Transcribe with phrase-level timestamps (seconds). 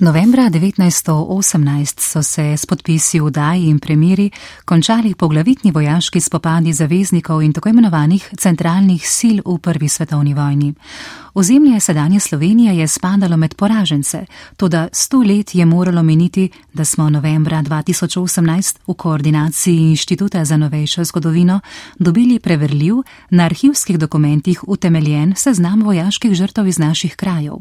[0.00, 4.30] Novembra 1918 so se s podpisi vdaj in premiri
[4.64, 10.74] končali poglavitni vojaški spopadi zaveznikov in tako imenovanih centralnih sil v Prvi svetovni vojni.
[11.34, 14.26] Ozemlje sedanje Slovenije je spadalo med poražence,
[14.56, 21.04] tudi sto let je moralo meniti, da smo novembra 2018 v koordinaciji Inštituta za novejšo
[21.04, 21.60] zgodovino
[21.98, 22.94] dobili preverljiv,
[23.30, 27.58] na arhivskih dokumentih utemeljen seznam vojaških žrtev iz naših krajev.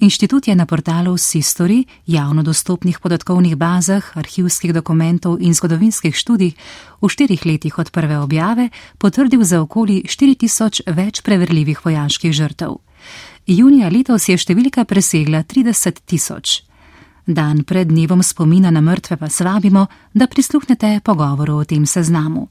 [0.00, 6.54] Inštitut je na portalu Sistori, javno dostopnih podatkovnih bazah, arhivskih dokumentov in zgodovinskih študij
[7.02, 8.68] v štirih letih od prve objave
[8.98, 12.78] potrdil za okoli 4000 več preverljivih vojaških žrtev.
[13.46, 16.62] Junija letos je številka presegla 30 tisoč.
[17.26, 22.48] Dan pred dnevom spomina na mrtve vas vabimo, da prisluhnete pogovoru o tem seznamu.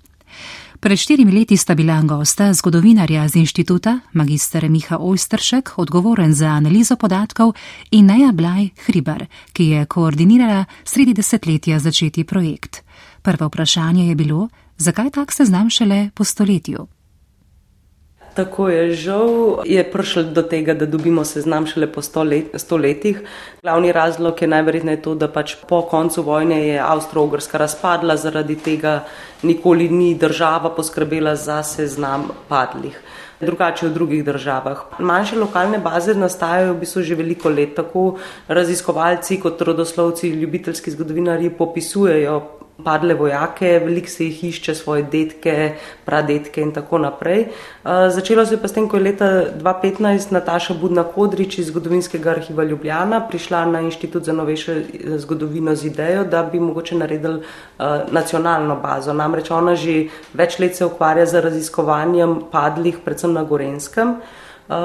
[0.79, 6.95] Pred štirimi leti sta bila gosta zgodovinarja z inštituta, magistr Miha Ojstršek, odgovoren za analizo
[6.95, 7.52] podatkov,
[7.91, 12.83] in Neja Blaj Hribar, ki je koordinirala sredi desetletja začeti projekt.
[13.21, 16.88] Prvo vprašanje je bilo, zakaj tak seznam šele po stoletju?
[18.33, 19.30] Tako je žal,
[19.66, 23.21] je prišlo do tega, da dobimo seznam šele po sto, let, sto letih.
[23.63, 29.03] Glavni razlog je najverjetneje to, da pač po koncu vojne je Avstro-Ogrska razpadla, zaradi tega
[29.44, 32.99] nikoli ni država poskrbela za seznam padlih.
[33.41, 34.99] Drugače v drugih državah.
[34.99, 41.49] Manjše lokalne baze nastajajo v bistvu že veliko let, tako raziskovalci kot rodoslovci, ljubiteljski zgodovinari
[41.49, 47.45] popisujejo padle vojake, veliko se jih išče, svoje detke, pradetke in tako naprej.
[47.83, 52.31] Začelo se je pa s tem, ko je leta 2015 Nataša Budna Kodrič iz zgodovinskega
[52.31, 54.75] arhiva Ljubljana prišla na Inštitut za novejšo
[55.17, 57.41] zgodovino z idejo, da bi mogoče naredili
[58.11, 59.14] nacionalno bazo.
[59.14, 64.16] Namreč ona že več let se ukvarja z raziskovanjem padlih, predvsem na Gorenskem.
[64.70, 64.75] Uh,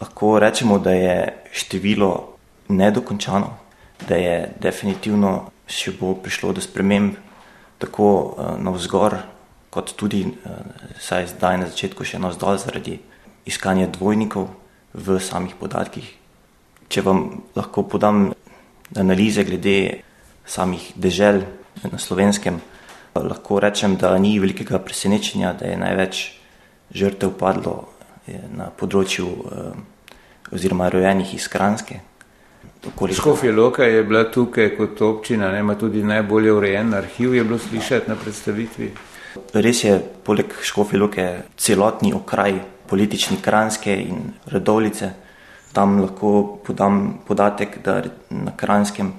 [0.00, 2.28] lahko rečemo, da je število
[2.68, 3.56] nedokončano,
[4.08, 7.14] da je definitivno še bo prišlo do sprememb
[7.78, 9.16] tako eh, na vzgor,
[9.70, 10.30] kot tudi eh,
[10.98, 12.98] zdaj na začetku še na vzdolj zaradi
[13.46, 14.61] iskanja dvojnikov
[14.94, 16.06] v samih podatkih.
[16.88, 18.30] Če vam lahko podam
[18.96, 20.02] analize glede
[20.46, 21.42] samih dežel
[21.82, 22.60] na slovenskem,
[23.14, 26.22] lahko rečem, da ni velikega presenečenja, da je največ
[26.92, 27.92] žrtev padlo
[28.52, 32.00] na področju eh, oziroma rojenih iz Kranske.
[32.82, 37.58] Škofje Loka je bila tukaj kot občina, ne, ima tudi najbolje urejen arhiv, je bilo
[37.58, 38.90] slišati na predstavitvi.
[39.54, 39.96] Res je,
[40.26, 42.58] poleg Škofje Loke celotni okraj
[42.92, 44.16] politični Kranske in
[44.52, 45.10] Redovlice.
[45.72, 49.12] Tam lahko podam podatek, da na Kranskem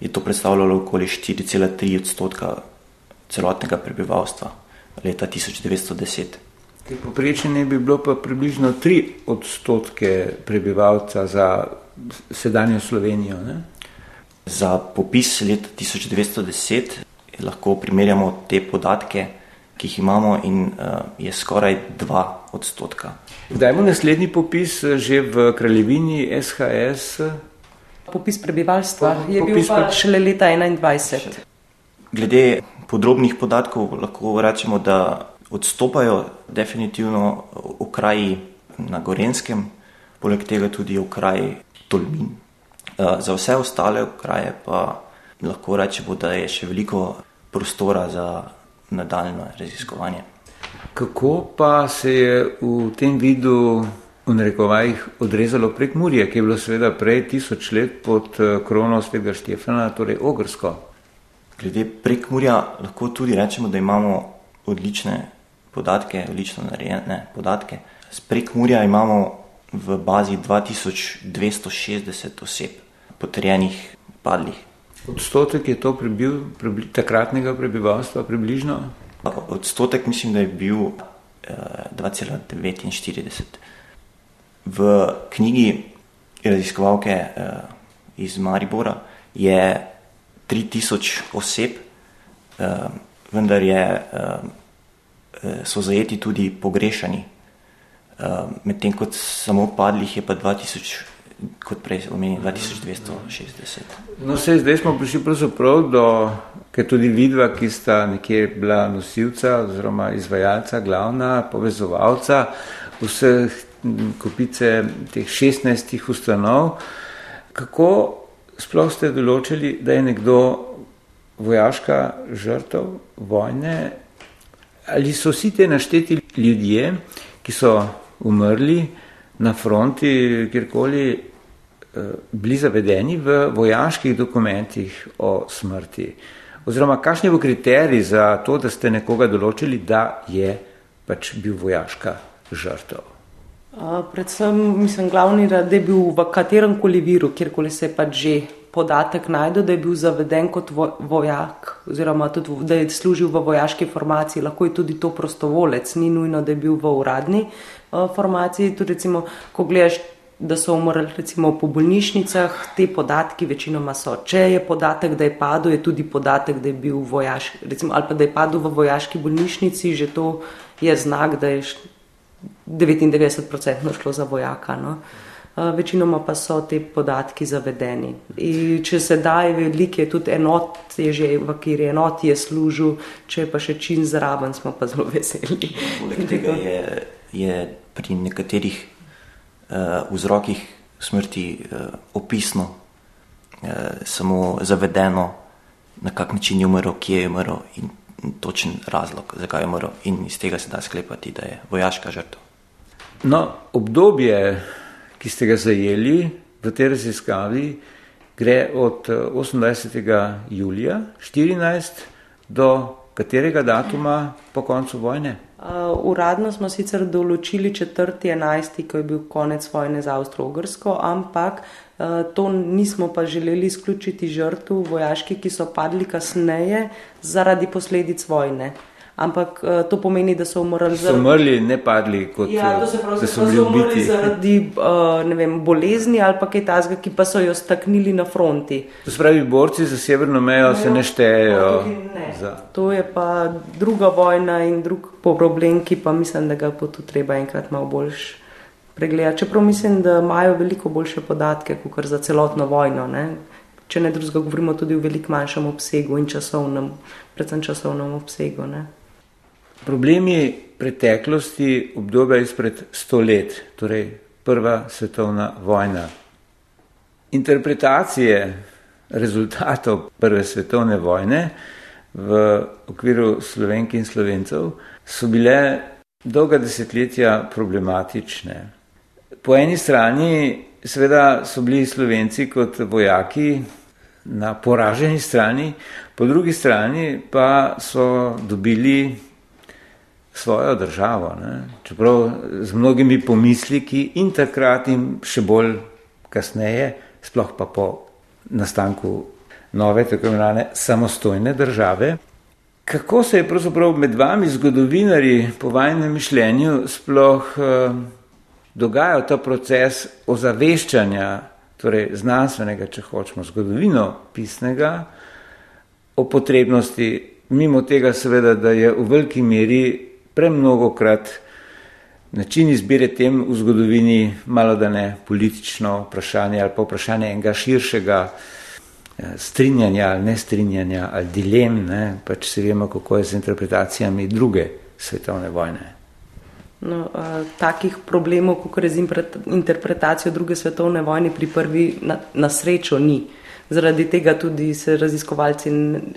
[0.00, 2.52] je to predstavljalo okoli 4,3 odstotka
[3.28, 4.50] celotnega prebivalstva
[5.04, 6.38] leta 1910.
[7.02, 10.12] Poprečje ne bi bilo pa približno 3 odstotke
[10.46, 11.48] prebivalca za
[12.30, 13.40] sedanjo Slovenijo.
[13.42, 13.56] Ne?
[14.46, 17.02] Za popis leta 1910
[17.42, 19.26] lahko primerjamo te podatke
[19.76, 22.24] ki jih imamo, in uh, je skoraj 2
[22.56, 23.12] odstotka.
[23.50, 27.20] Kdaj bo naslednji popis že v kraljevini SHS?
[28.12, 31.44] Popis prebivalstva je popis bil pa šele leta 2021.
[32.12, 37.44] Glede podrobnih podatkov lahko rečemo, da odstopajo definitivno
[37.78, 38.38] okraji
[38.78, 39.66] na Gorenskem,
[40.20, 41.56] poleg tega tudi okraji
[41.88, 42.30] Tolmin.
[42.98, 45.02] Eh, za vse ostale kraje pa
[45.42, 47.16] lahko rečemo, da je še veliko
[47.50, 48.42] prostora za
[48.90, 50.22] nadaljno raziskovanje.
[50.94, 53.86] Kako pa se je v tem vidu
[54.26, 59.02] v narekovajih odrezalo prek Murje, ki je bilo seveda prej tisoč let pod eh, krono
[59.02, 60.74] svega Štefana, torej ogrsko?
[61.60, 64.34] Glede prek Murja lahko tudi rečemo, da imamo
[64.66, 65.30] odlične
[65.70, 67.78] podatke, odlično narejene podatke.
[68.10, 72.70] Z prek Murja imamo v bazi 2260 oseb
[73.18, 74.54] potrjenih, padlih.
[75.08, 79.05] Odstotek je to prebil prebli, takratnega prebivalstva približno?
[79.48, 80.76] Odstotek mislim, da je bil
[81.42, 81.54] eh,
[81.96, 83.42] 2,49.
[84.64, 85.84] V knjigi
[86.44, 87.42] raziskovalke uh,
[88.16, 88.94] iz Maribora
[89.34, 89.86] je
[90.48, 91.70] 3000 oseb,
[92.58, 92.66] uh,
[93.32, 97.24] vendar je, uh, so zajeti tudi pogrešani.
[98.18, 101.15] Uh, Medtem ko samo padlih je pa 2000
[101.64, 103.80] kot prej omenili, 2260.
[104.24, 106.04] No, se, zdaj smo prišli pravzaprav do,
[106.72, 112.46] ker tudi vidva, ki sta nekje bila nosilca oziroma izvajalca, glavna povezovalca
[113.00, 113.52] vseh
[114.18, 116.78] kopice teh 16 ustanov.
[117.52, 117.90] Kako
[118.58, 120.38] sploh ste določili, da je nekdo
[121.38, 121.98] vojaška
[122.32, 123.76] žrtev vojne?
[124.88, 126.92] Ali so vsi te našteti ljudje,
[127.42, 127.76] ki so
[128.24, 128.86] umrli,
[129.38, 132.00] na fronti, kjerkoli, eh,
[132.32, 136.14] bili zavedeni v vojaških dokumentih o smrti?
[136.66, 140.56] Oziroma, kakšni bo kriterij za to, da ste nekoga določili, da je
[141.06, 142.16] pač bil vojaška
[142.50, 143.04] žrtev?
[144.12, 148.34] Predvsem, mislim, glavni, da je bil v katerem koli viru, kjerkoli se je pač že
[148.76, 150.70] podatek najdel, da je bil zaveden kot
[151.10, 156.10] vojak, oziroma tudi, da je služil v vojaški formaciji, lahko je tudi to prostovolec, ni
[156.12, 158.74] nujno, da je bil v uradni uh, formaciji.
[158.76, 159.24] Tudi, recimo,
[159.56, 159.96] ko gledaš,
[160.38, 164.18] da so umrli recimo, po bolnišnicah, te podatki večinoma so.
[164.28, 168.04] Če je podatek, da je padel, je tudi podatek, da je bil vojaški, recimo, ali
[168.08, 170.26] pa da je padel v vojaški bolnišnici, že to
[170.84, 171.62] je znak, da je
[172.68, 174.76] 99% šlo za vojaka.
[174.76, 174.98] No?
[175.56, 178.10] Uh, večinoma pa so te podatki zavedeni.
[178.44, 182.98] In če se daj, veliko je tudi enot, je že v kateri enoti je služil,
[183.26, 185.72] če pa še čim zraven, smo pa zelo veseli.
[186.60, 187.56] Je, je
[187.96, 190.60] pri nekaterih uh, vzrokih
[191.00, 192.68] smrti uh, opisno,
[193.62, 195.28] uh, samo zavedeno,
[196.04, 197.88] na kak način je umrl, kje je umrl in
[198.44, 202.44] točen razlog, zakaj je umrl, in iz tega se da sklepati, da je vojaška žrtev.
[203.24, 204.60] No, obdobje
[205.26, 206.30] ki ste ga zajeli
[206.62, 207.64] v tej raziskavi,
[208.38, 209.98] gre od 28.
[209.98, 212.06] Eh, julija 2014
[212.46, 215.34] do katerega datuma po koncu vojne?
[215.58, 222.22] Uh, uradno smo sicer določili 4.11., ko je bil konec vojne za Avstro-Ogrsko, ampak uh,
[222.30, 226.90] to nismo pa želeli izključiti žrtv vojaških, ki so padli kasneje
[227.22, 228.76] zaradi posledic vojne.
[229.16, 231.16] Ampak uh, to pomeni, da so umrli zaradi.
[231.16, 234.02] So umrli, ne padli kot ja, se pravi, da so bili ubiti.
[234.04, 238.82] Zaradi uh, vem, bolezni ali pa kaj tasga, ki pa so jo staknili na fronti.
[239.04, 241.70] To se pravi, borci za severno mejo ne, se ne štejejo.
[242.14, 242.26] Ne.
[242.76, 247.02] To je pa druga vojna in drug problem, ki pa mislim, da ga bo tu
[247.02, 248.34] treba enkrat malo boljš.
[248.94, 249.38] Pregledati.
[249.38, 253.06] Čeprav mislim, da imajo veliko boljše podatke, kot za celotno vojno.
[253.06, 253.28] Ne?
[253.88, 256.92] Če ne drugega, govorimo tudi o veliko manjšem obsegu in časovnem,
[257.34, 258.68] predvsem časovnem obsegu.
[258.68, 258.86] Ne?
[259.84, 264.10] Problemi preteklosti obdobja izpred sto let, torej
[264.44, 266.08] prva svetovna vojna.
[267.32, 268.62] Interpretacije
[269.10, 271.50] rezultatov prve svetovne vojne
[272.14, 274.70] v okviru slovenk in slovencev
[275.04, 275.80] so bile
[276.24, 278.56] dolga desetletja problematične.
[279.42, 283.60] Po eni strani seveda so bili slovenci kot vojaki
[284.24, 285.72] na poraženi strani,
[286.14, 289.14] po drugi strani pa so dobili
[290.36, 291.34] svojo državo.
[291.40, 291.64] Ne?
[291.82, 295.78] Čeprav z mnogimi pomisliki in takrat in še bolj
[296.28, 296.92] kasneje,
[297.24, 297.86] sploh pa po
[298.50, 299.24] nastanku
[299.72, 302.16] nove, tako imenovane samostojne države.
[302.84, 307.94] Kako se je pravzaprav med vami, zgodovinari, po vajnem mišljenju, sploh eh,
[308.74, 311.30] dogajal ta proces ozaveščanja,
[311.80, 314.92] torej znanstvenega, če hočemo, zgodovino pisnega,
[316.16, 317.08] o potrebnosti,
[317.48, 320.05] mimo tega seveda, da je v veliki meri
[320.36, 321.28] premnogokrat
[322.32, 328.18] način izbire tem v zgodovini malo da ne politično vprašanje ali pa vprašanje enega širšega
[328.28, 332.18] eh, strinjanja ali nestrinjanja ali dilem, ne?
[332.24, 335.92] pač se vemo, kako je z interpretacijami druge svetovne vojne.
[336.80, 339.04] No, uh, takih problemov, kot je z
[339.46, 343.22] interpretacijo druge svetovne vojne, pri prvi na, na srečo ni.
[343.70, 345.70] Zaradi tega tudi se raziskovalci,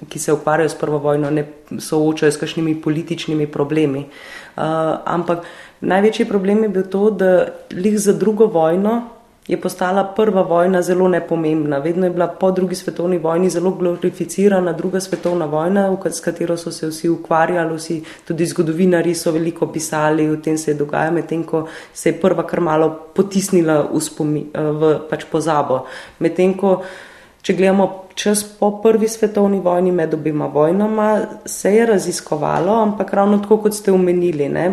[0.09, 1.45] ki se ukvarjajo s prvo vojno, ne
[1.79, 4.05] soočajo s kakšnimi političnimi problemi.
[4.05, 4.63] Uh,
[5.05, 5.47] ampak
[5.81, 9.01] največji problem je bil to, da lih za drugo vojno
[9.49, 11.77] je postala prva vojna zelo nepomembna.
[11.77, 16.71] Vedno je bila po drugi svetovni vojni zelo glorificirana druga svetovna vojna, s katero so
[16.71, 21.43] se vsi ukvarjali, vsi tudi zgodovinari so veliko pisali o tem, se je dogajalo, medtem
[21.43, 25.85] ko se je prva kar malo potisnila v, spomi, v pač pozabo.
[26.19, 26.83] Medtem ko
[27.39, 27.85] Če gledamo
[28.19, 31.05] čas po prvi svetovni vojni, med obima vojnama,
[31.47, 34.65] se je raziskovalo, ampak ravno tako, kot ste omenili, ne?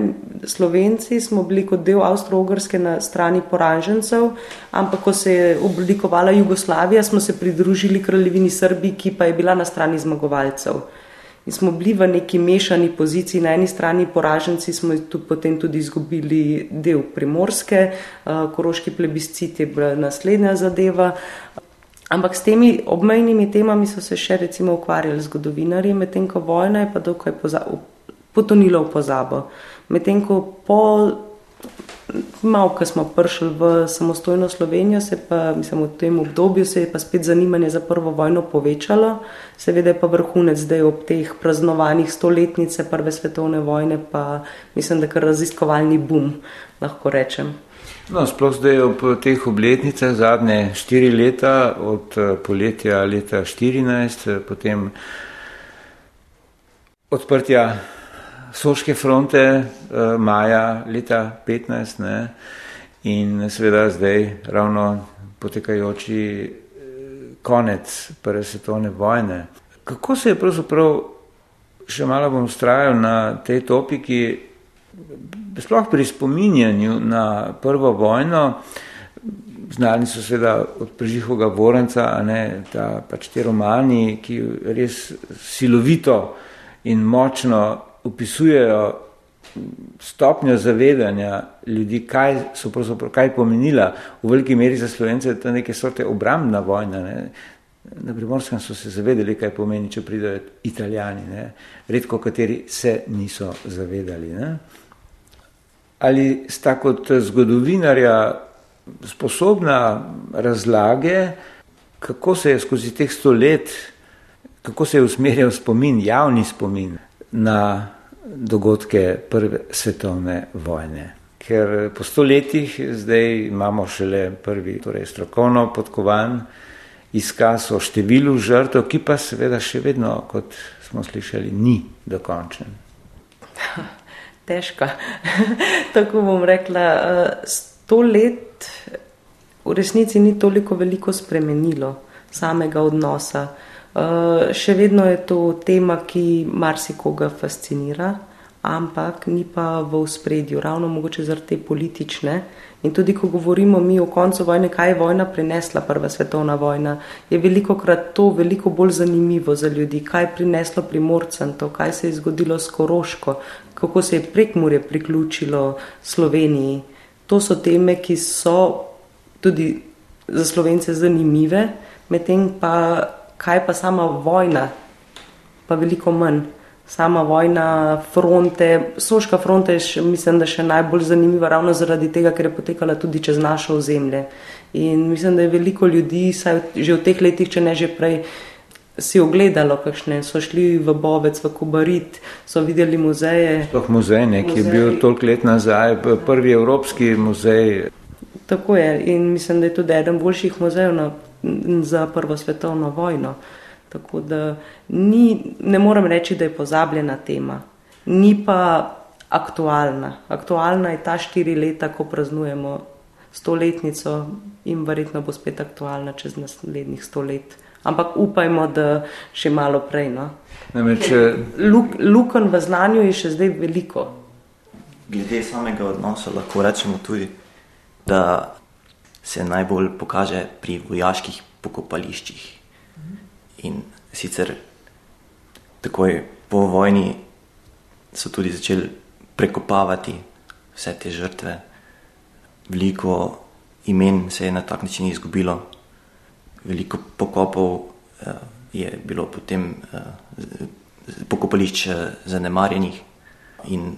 [0.45, 4.33] Slovenci smo bili kot del Avstro-Ogrske na strani poražencev,
[4.71, 9.55] ampak ko se je oblikovala Jugoslavija, smo se pridružili kraljevini Srbiji, ki pa je bila
[9.55, 10.83] na strani zmagovalcev.
[11.47, 15.79] In smo bili v neki mešani poziciji, na eni strani poraženci smo tu potem tudi
[15.79, 21.13] izgubili del primorske, eh, koroški plebiscit je bila naslednja zadeva.
[22.09, 26.91] Ampak s temi obmejnimi temami so se še recimo ukvarjali zgodovinarji, medtem ko vojna je
[26.95, 27.35] pa dokaj
[28.33, 29.49] potonila v pozabo.
[29.91, 30.83] Medtem ko po
[32.43, 36.93] malo, ko smo prišli v samostojno Slovenijo, se pa, mislim, v tem obdobju se je
[36.93, 39.19] pa spet zanimanje za prvo vojno povečalo.
[39.59, 45.11] Seveda je pa vrhunec zdaj ob teh praznovanjih stoletnice prve svetovne vojne, pa mislim, da
[45.11, 46.39] kar raziskovalni bum,
[46.81, 47.66] lahko rečem.
[48.07, 54.41] No, sploh zdaj ob teh obletnicah, zadnje štiri leta, od eh, poletja leta 2014, eh,
[54.47, 54.91] potem
[57.11, 57.65] odprtja
[58.55, 59.65] Soške fronte eh,
[60.19, 62.17] maja leta 2015 ne,
[63.11, 64.87] in seveda zdaj ravno
[65.39, 66.23] potekajoči
[67.43, 69.47] konec prve svetovne vojne.
[69.85, 70.97] Kako se je pravzaprav,
[71.87, 74.23] še malo bom ustrajal na tej topiki,
[75.61, 78.55] sploh pri spominjanju na prvo vojno,
[79.71, 84.41] znani so seveda od Prežihoga Vorenca, ne, ta, pač te romani, ki
[84.77, 85.13] res
[85.43, 86.37] silovito
[86.85, 87.63] in močno
[88.05, 88.81] opisujejo
[90.01, 93.91] stopnjo zavedanja ljudi, kaj so pravzaprav, kaj pomenila
[94.23, 97.01] v veliki meri za Slovence, to neke sorte obrambna vojna.
[97.03, 97.29] Ne.
[98.03, 100.39] Na Primorskem so se zavedali, kaj pomeni, če pridejo
[100.69, 101.45] italijani, ne.
[101.89, 104.35] redko kateri se niso zavedali.
[104.35, 104.57] Ne
[105.99, 108.41] ali sta kot zgodovinarja
[109.05, 111.29] sposobna razlage,
[111.99, 113.71] kako se je skozi teh sto let,
[114.63, 116.99] kako se je usmerjal spomin, javni spomin
[117.33, 117.89] na
[118.25, 121.15] dogodke prve svetovne vojne.
[121.39, 126.41] Ker po stoletjih zdaj imamo šele prvi, torej strokovno podkovan
[127.13, 132.86] izkaz o številu žrtev, ki pa seveda še vedno, kot smo slišali, ni dokončen.
[134.47, 134.91] Težka.
[135.95, 138.71] Tako bom rekla, eh, sto let
[139.65, 141.97] v resnici ni toliko veliko spremenilo
[142.31, 143.47] samega odnosa.
[143.97, 148.15] Eh, še vedno je to tema, ki marsikoga fascinira,
[148.67, 152.43] ampak ni pa v spredju, ravno mogoče zaradi te politične.
[152.83, 156.99] In tudi, ko govorimo mi o koncu vojne, kaj je vojna prinesla, prva svetovna vojna,
[157.31, 161.93] je veliko krat to veliko bolj zanimivo za ljudi, kaj je prineslo primorcem to, kaj
[161.93, 163.39] se je zgodilo s Koroško,
[163.75, 166.83] kako se je prekmurje priključilo Sloveniji.
[167.27, 168.85] To so teme, ki so
[169.41, 169.83] tudi
[170.29, 171.69] za slovence zanimive,
[172.09, 173.03] medtem pa
[173.37, 174.69] kaj pa sama vojna,
[175.67, 176.56] pa veliko manj.
[176.89, 182.31] Sama vojna, fronte, soška fronta je, še, mislim, da še najbolj zanimiva ravno zaradi tega,
[182.31, 184.27] ker je potekala tudi čez naše ozemlje.
[184.79, 188.21] In mislim, da je veliko ljudi, saj že v teh letih, če ne že prej,
[188.99, 193.67] si ogledalo, kakšne so šli v Bovec, v Kubarit, so videli muzeje.
[193.69, 197.91] Sploh muzej, ne, ki je bil toliko let nazaj, prvi evropski muzej.
[198.47, 201.11] Tako je in mislim, da je tudi eden boljših muzejev na,
[201.83, 203.35] za prvo svetovno vojno.
[203.89, 204.57] Tako da
[204.89, 207.61] ni, ne morem reči, da je pozabljena tema,
[208.07, 208.97] ni pa
[209.29, 210.17] aktualna.
[210.29, 212.79] Aktualna je ta štiri leta, ko praznujemo
[213.33, 214.27] stoletnico
[214.65, 220.11] in verjetno bo spet aktualna čez naslednjih sto let ampak upajmo, da še malo prej.
[220.11, 220.31] No.
[220.75, 224.09] Luk, luken v znanju je še zdaj veliko.
[225.07, 227.29] Glede samega odnosa lahko rečemo tudi,
[228.07, 228.55] da
[229.23, 232.56] se najbolj pokaže pri vojaških pokopališčih.
[233.65, 233.83] In
[234.13, 234.55] sicer
[235.81, 237.15] takoj po vojni
[238.13, 238.91] so tudi začeli
[239.37, 240.15] prekopavati
[240.75, 241.61] vse te žrtve.
[242.69, 243.39] Veliko
[243.87, 245.71] imen se je na tak način izgubilo,
[246.65, 247.81] veliko pokopov
[248.73, 249.75] je bilo potem
[251.29, 251.89] pokopališč
[252.25, 253.01] zanemarjenih
[253.71, 253.95] in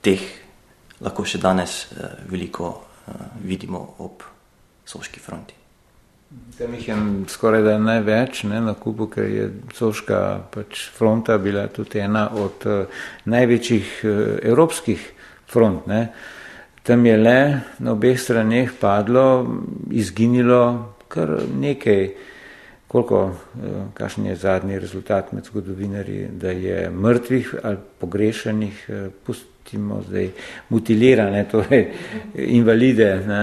[0.00, 0.22] teh
[1.00, 1.86] lahko še danes
[2.30, 2.74] veliko
[3.42, 4.22] vidimo ob
[4.88, 5.67] Soški fronti.
[6.58, 6.94] Tam jih je
[7.32, 10.18] skoraj da največ ne, na kupu, ker je Soška
[10.52, 14.10] pač fronta bila tudi ena od uh, največjih uh,
[14.50, 15.06] evropskih
[15.48, 15.86] front.
[15.88, 16.02] Ne.
[16.84, 17.38] Tam je le
[17.78, 19.24] na obeh straneh padlo,
[19.90, 20.60] izginilo
[21.08, 22.04] kar nekaj,
[22.88, 30.02] koliko, uh, kakšen je zadnji rezultat med zgodovinarji, da je mrtvih ali pogrešanih, uh, pustimo
[30.10, 30.28] zdaj
[30.68, 31.88] mutilirane, torej
[32.36, 33.10] invalide.
[33.32, 33.42] Ne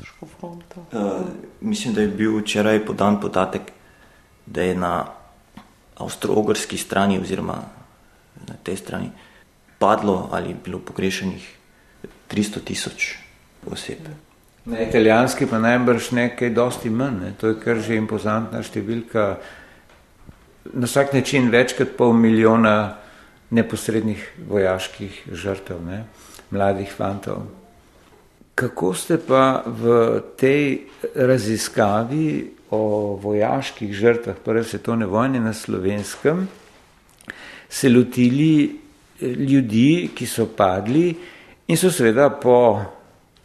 [0.00, 0.84] Soško fronto.
[0.92, 1.26] Uh,
[1.60, 3.72] mislim, da je bil včeraj podan podatek,
[4.46, 5.06] da je na
[6.00, 7.60] avstro-ogrski strani oziroma
[8.48, 9.10] na tej strani
[9.78, 11.56] padlo ali bilo pogrešenih
[12.30, 13.16] 300 tisoč
[13.66, 14.08] oseb.
[14.64, 17.32] Na italijanski pa najbrž nekaj dosti manj, ne?
[17.40, 19.24] to je kar že impozantna številka,
[20.72, 22.96] na vsak način več kot pol milijona
[23.50, 26.04] neposrednih vojaških žrtev, ne?
[26.50, 27.46] mladih fantov.
[28.60, 29.84] Kako ste pa v
[30.36, 30.84] tej
[31.16, 36.44] raziskavi o vojaških žrtvah Prve svetovne vojne na slovenskem
[37.64, 41.08] se lotili eh, ljudi, ki so padli
[41.72, 42.84] in so seveda po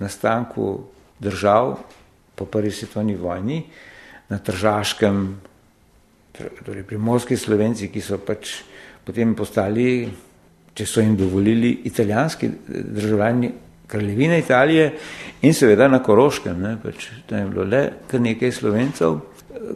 [0.04, 0.84] nastanku
[1.20, 1.80] držav
[2.36, 3.64] po Prvi svetovni vojni
[4.28, 5.40] na Tržaškem,
[6.66, 8.66] torej primorski slovenci, ki so pač
[9.06, 10.10] potem postali,
[10.76, 13.52] če so jim dovolili, italijanski državljani
[13.88, 14.92] kraljevine Italije
[15.42, 19.20] in seveda na Koroškem, ne, pač, tam je bilo le kar nekaj slovencev.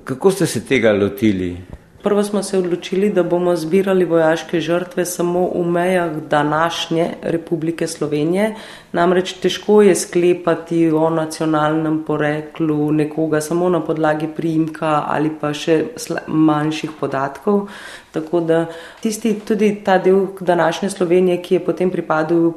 [0.04, 1.56] Kako ste se tega lotili?
[2.04, 8.56] Prvo smo se odločili, da bomo zbirali vojaške žrtve samo v mejah današnje Republike Slovenije.
[8.92, 15.84] Namreč težko je sklepati o nacionalnem poreklu nekoga samo na podlagi priimka ali pa še
[16.28, 17.68] manjših podatkov.
[18.12, 18.62] Tako da
[19.02, 22.56] tisti, tudi ta del današnje Slovenije, ki je potem pripadal uh,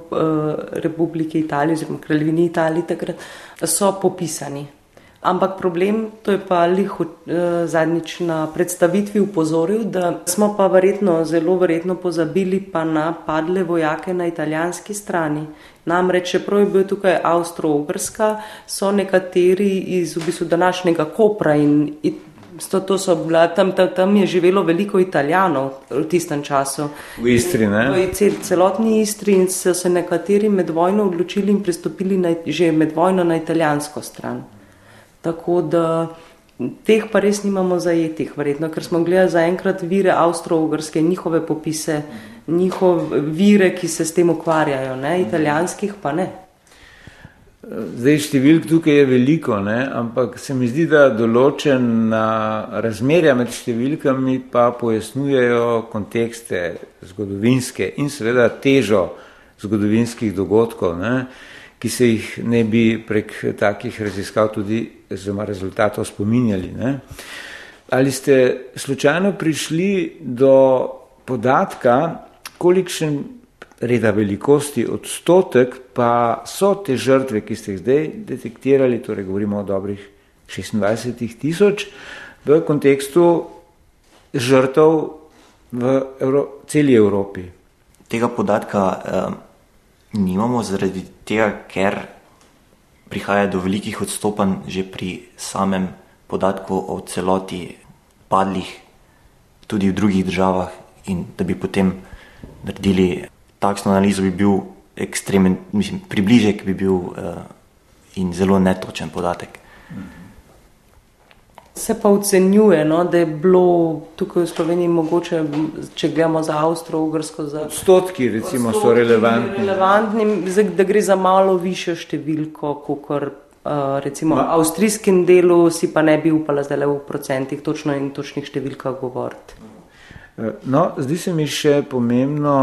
[0.86, 3.26] Republiki Italiji oziroma Kraljevini Italiji takrat,
[3.64, 4.81] so popisani.
[5.22, 11.24] Ampak problem, to je pa liho eh, zadnjič na predstavitvi upozoril, da smo pa verjetno,
[11.24, 15.46] zelo verjetno pozabili pa na padle vojake na italijanski strani.
[15.84, 21.92] Namreč, čeprav je bil tukaj Avstro-Ogrska, so nekateri iz v bistvu današnjega Kopra in
[22.70, 26.88] to, to so bila, tam, tam, tam je živelo veliko italijanov v tistem času.
[27.18, 27.90] V Istri, ne?
[27.90, 32.72] V cel, celotni Istri in so se nekateri med vojno odločili in pristopili na, že
[32.72, 34.42] med vojno na italijansko stran.
[35.22, 35.86] Tako da
[36.86, 42.02] teh pa res nimamo zajetih, verjetno, ker smo gledali zaenkrat vire avstro-ogrske, njihove popise,
[42.46, 45.20] njihove vire, ki se s tem ukvarjajo, ne?
[45.22, 46.28] italijanskih pa ne.
[47.62, 49.78] Zdaj, številk tukaj je veliko, ne?
[49.86, 52.26] ampak se mi zdi, da določena
[52.82, 56.64] razmerja med številkami pa pojasnujejo kontekste
[57.06, 59.06] zgodovinske in seveda težo
[59.62, 60.98] zgodovinskih dogodkov.
[60.98, 61.16] Ne?
[61.82, 66.72] ki se jih ne bi prek takih raziskav tudi oziroma rezultatov spominjali.
[66.72, 66.98] Ne?
[67.92, 70.88] Ali ste slučajno prišli do
[71.24, 72.24] podatka,
[72.58, 73.18] kolikšen
[73.82, 79.66] reda velikosti odstotek pa so te žrtve, ki ste jih zdaj detektirali, torej govorimo o
[79.66, 80.00] dobrih
[80.48, 81.86] 26 tisoč,
[82.46, 83.24] v kontekstu
[84.34, 84.92] žrtev
[85.72, 87.44] v Evro celi Evropi?
[88.08, 89.30] Tega podatka eh,
[90.18, 91.98] nimamo, zaradi tega, ker
[93.12, 95.92] prihaja do velikih odstopanj že pri samem
[96.24, 97.76] podatku o celoti
[98.32, 98.68] padlih,
[99.68, 100.72] tudi v drugih državah,
[101.12, 102.00] in da bi potem
[102.64, 103.28] naredili
[103.60, 104.64] takšno analizo, bi bil
[104.96, 107.44] ekstremen, mislim, približek bi bil uh,
[108.16, 109.60] in zelo netočen podatek.
[109.92, 110.21] Mhm.
[111.74, 115.38] Se pa ocenjuje, no, da je bilo tukaj v Sloveniji mogoče,
[115.96, 117.46] če gledamo za Avstro-Ugrsko.
[117.64, 119.56] Odstotki, recimo, odstotki so relevantni.
[119.56, 120.26] relevantni.
[120.76, 123.24] Da gre za malo višjo številko, kot uh,
[124.04, 128.10] recimo v avstrijskem delu, si pa ne bi upala zdaj le v procentih točno in
[128.12, 129.56] točnih številkah govoriti.
[130.36, 132.56] Eh, no, zdi se mi še pomembno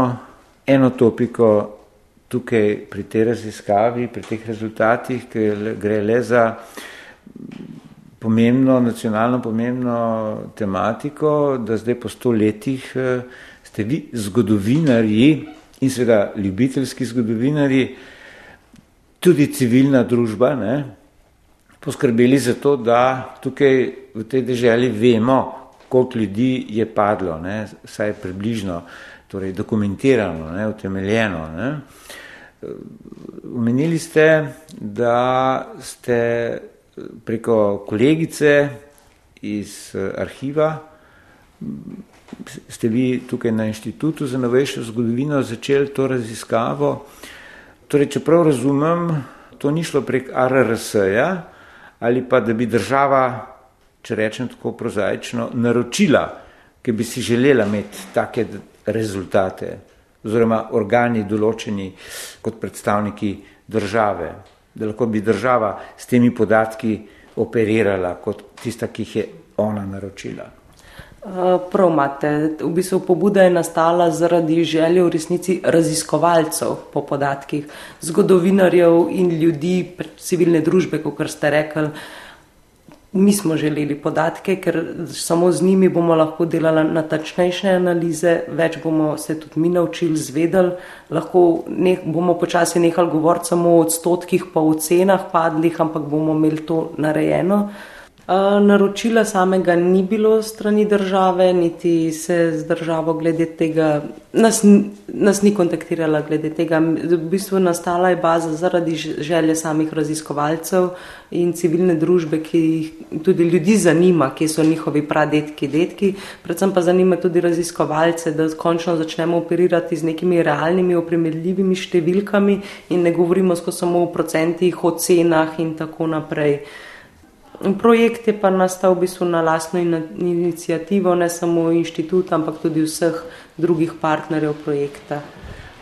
[0.66, 1.50] eno topiko
[2.30, 6.44] tukaj pri tej raziskavi, pri teh rezultatih, ker gre le za
[8.20, 13.22] pomembno, nacionalno pomembno tematiko, da zdaj po sto letih eh,
[13.64, 15.46] ste vi zgodovinarji
[15.80, 17.84] in seveda ljubiteljski zgodovinarji,
[19.20, 20.74] tudi civilna družba, ne,
[21.80, 23.78] poskrbeli za to, da tukaj
[24.14, 25.38] v tej deželi vemo,
[25.88, 28.82] koliko ljudi je padlo, ne, saj približno,
[29.28, 31.40] torej dokumentirano, ne, utemeljeno.
[31.56, 31.70] Ne.
[33.56, 34.26] Omenili ste,
[34.76, 36.18] da ste
[37.24, 38.68] preko kolegice
[39.42, 40.78] iz arhiva,
[42.68, 46.90] ste vi tukaj na Inštitutu za novejšo zgodovino začeli to raziskavo.
[47.88, 49.08] Torej, če prav razumem,
[49.58, 51.30] to ni šlo prek RRS-ja
[52.00, 53.24] ali pa da bi država,
[54.02, 56.22] če rečem tako prozaično, naročila,
[56.80, 58.46] ki bi si želela imeti take
[58.86, 59.74] rezultate,
[60.24, 61.90] oziroma organi določeni
[62.40, 63.34] kot predstavniki
[63.68, 64.30] države,
[64.74, 66.98] da lahko bi država s temi podatki
[67.36, 70.60] operirala kot tista, ki jih je ona naročila.
[71.20, 72.56] Eh, prav imate.
[72.60, 77.66] V bistvu pobuda je nastala zaradi želje v resnici raziskovalcev po podatkih,
[78.00, 81.90] zgodovinarjev in ljudi, civilne družbe, kot ste rekli,
[83.12, 84.76] Mi smo želeli podatke, ker
[85.12, 90.70] samo z njimi bomo lahko delali natačnejše analize, več bomo se tudi mi naučili, zvedeli,
[91.10, 96.36] lahko ne, bomo počasi nehali govoriti samo o odstotkih, pa o cenah padlih, ampak bomo
[96.38, 97.64] imeli to narejeno.
[98.60, 104.64] Naročila samega ni bilo strani države, niti se z državo glede tega, nas,
[105.08, 106.78] nas ni kontaktirala glede tega.
[106.78, 110.88] V bistvu nastala je baza zaradi želje samih raziskovalcev
[111.30, 112.92] in civilne družbe, ki jih
[113.24, 116.12] tudi ljudi zanima, kje so njihovi pradetki, detki.
[116.42, 123.02] Predvsem pa zanima tudi raziskovalce, da končno začnemo operirati z nekimi realnimi, opremljivimi številkami in
[123.02, 126.60] ne govorimo samo o procentih, o cenah in tako naprej.
[127.60, 133.20] Projekt je pa nastal v bistvu na lastno inicijativo, ne samo inštitut, ampak tudi vseh
[133.56, 135.20] drugih partnerjev projekta.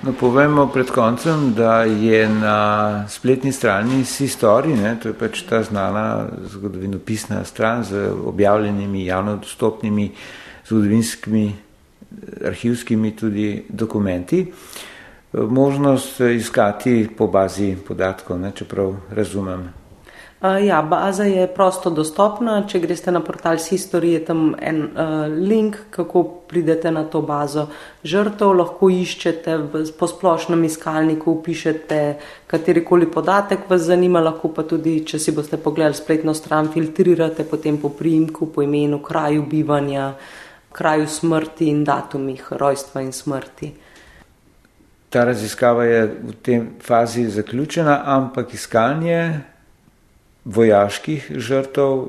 [0.03, 2.59] No, povemo pred koncem, da je na
[3.09, 10.11] spletni strani Sistori, to je pač ta znana zgodovinopisna stran z objavljenimi javno dostopnimi
[10.67, 11.55] zgodovinskimi
[12.45, 14.53] arhivskimi tudi dokumenti,
[15.33, 19.69] možnost iskati po bazi podatkov, ne, čeprav razumem
[20.41, 22.61] Uh, ja, baza je prosto dostopna.
[22.71, 27.65] Če greste na portal History, je tam en uh, link, kako pridete na to bazo
[28.07, 28.53] žrtev.
[28.61, 31.99] Lahko iščete v, po splošnem iskalniku, pišete
[32.47, 37.83] katerikoli podatek, vas zanima, lahko pa tudi, če si boste pogledali spletno stran, filtrirate potem
[37.83, 40.13] po primku, po imenu, kraju bivanja,
[40.71, 43.75] kraju smrti in datumih rojstva in smrti.
[45.11, 49.23] Ta raziskava je v tem fazi zaključena, ampak iskanje
[50.49, 52.07] vojaških žrtev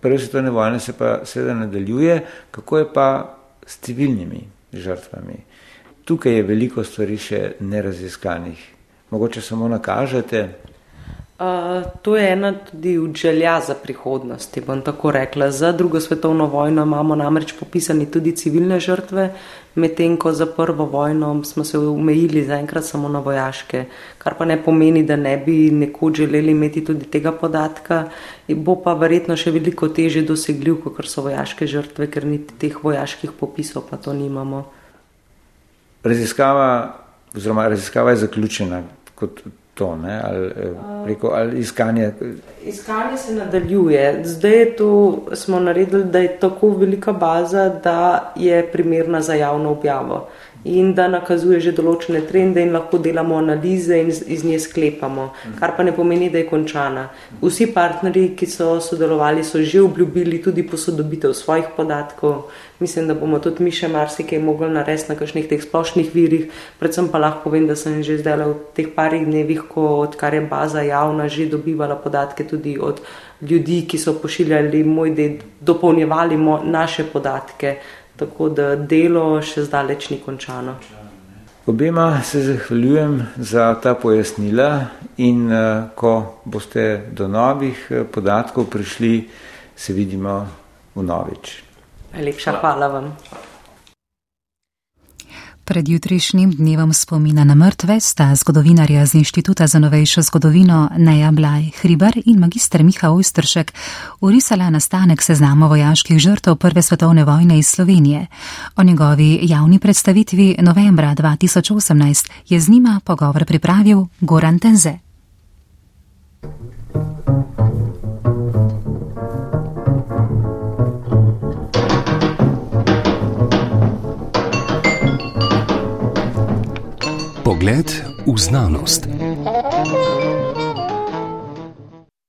[0.00, 2.20] prve svetovne vojne se pa seveda nadaljuje,
[2.50, 5.36] kako je pa s civilnimi žrtvami.
[6.04, 8.60] Tukaj je veliko stvari še neraziskanih.
[9.10, 10.48] Mogoče samo nakažete,
[11.38, 11.44] Uh,
[12.02, 15.50] to je ena tudi od želja za prihodnost, bom tako rekla.
[15.50, 19.30] Za drugo svetovno vojno imamo namreč popisani tudi civilne žrtve,
[19.74, 23.84] medtem ko za prvo vojno smo se omejili zaenkrat samo na vojaške,
[24.18, 28.08] kar pa ne pomeni, da ne bi nekoč želeli imeti tudi tega podatka.
[28.48, 33.30] Bo pa verjetno še veliko teže dosegljiv, kot so vojaške žrtve, ker niti teh vojaških
[33.38, 34.64] popisov pa to nimamo.
[36.02, 36.98] Raziskava,
[37.36, 38.82] oziroma raziskava je zaključena.
[39.14, 39.46] Kot
[39.78, 40.20] to, ne?
[40.24, 40.72] ali, eh,
[41.04, 42.12] preko, ali iskanje?
[42.64, 44.20] Iskanje se nadaljuje.
[44.24, 50.28] Zdaj tu smo naredili, da je tako velika baza, da je primerna za javno objavo
[50.64, 55.76] in da nakazuje že določene trende in lahko delamo analize in iz nje sklepamo, kar
[55.76, 57.08] pa ne pomeni, da je končana.
[57.42, 62.50] Vsi partnerji, ki so sodelovali, so že obljubili tudi posodobitev svojih podatkov.
[62.80, 67.08] Mislim, da bomo tudi mi še marsikaj mogli narediti na kakšnih teh splošnih virih, predvsem
[67.10, 70.82] pa lahko povem, da sem že zdaj v teh parih dnevih, ko odkar je baza
[70.82, 73.00] javna, že dobivala podatke tudi od
[73.42, 77.78] ljudi, ki so pošiljali moj del, dopolnjevali mo, naše podatke
[78.18, 80.74] tako da delo še zdaleč ni končano.
[81.68, 89.28] Obema se zahvaljujem za ta pojasnila in uh, ko boste do novih uh, podatkov prišli,
[89.76, 90.46] se vidimo
[90.96, 91.52] v novič.
[92.14, 93.12] Najlepša hvala vam.
[95.68, 101.70] Pred jutrišnjim dnevom spomina na mrtve sta zgodovinarja z Inštituta za novejšo zgodovino Neja Blaj
[101.80, 103.72] Hribar in magistr Miha Ojstršek
[104.20, 108.26] urisala nastanek seznama vojaških žrtev Prve svetovne vojne iz Slovenije.
[108.76, 114.98] O njegovi javni predstavitvi novembra 2018 je z njima pogovor pripravil Goran Tenze.
[127.48, 127.88] Pogled
[128.26, 129.08] v znanost.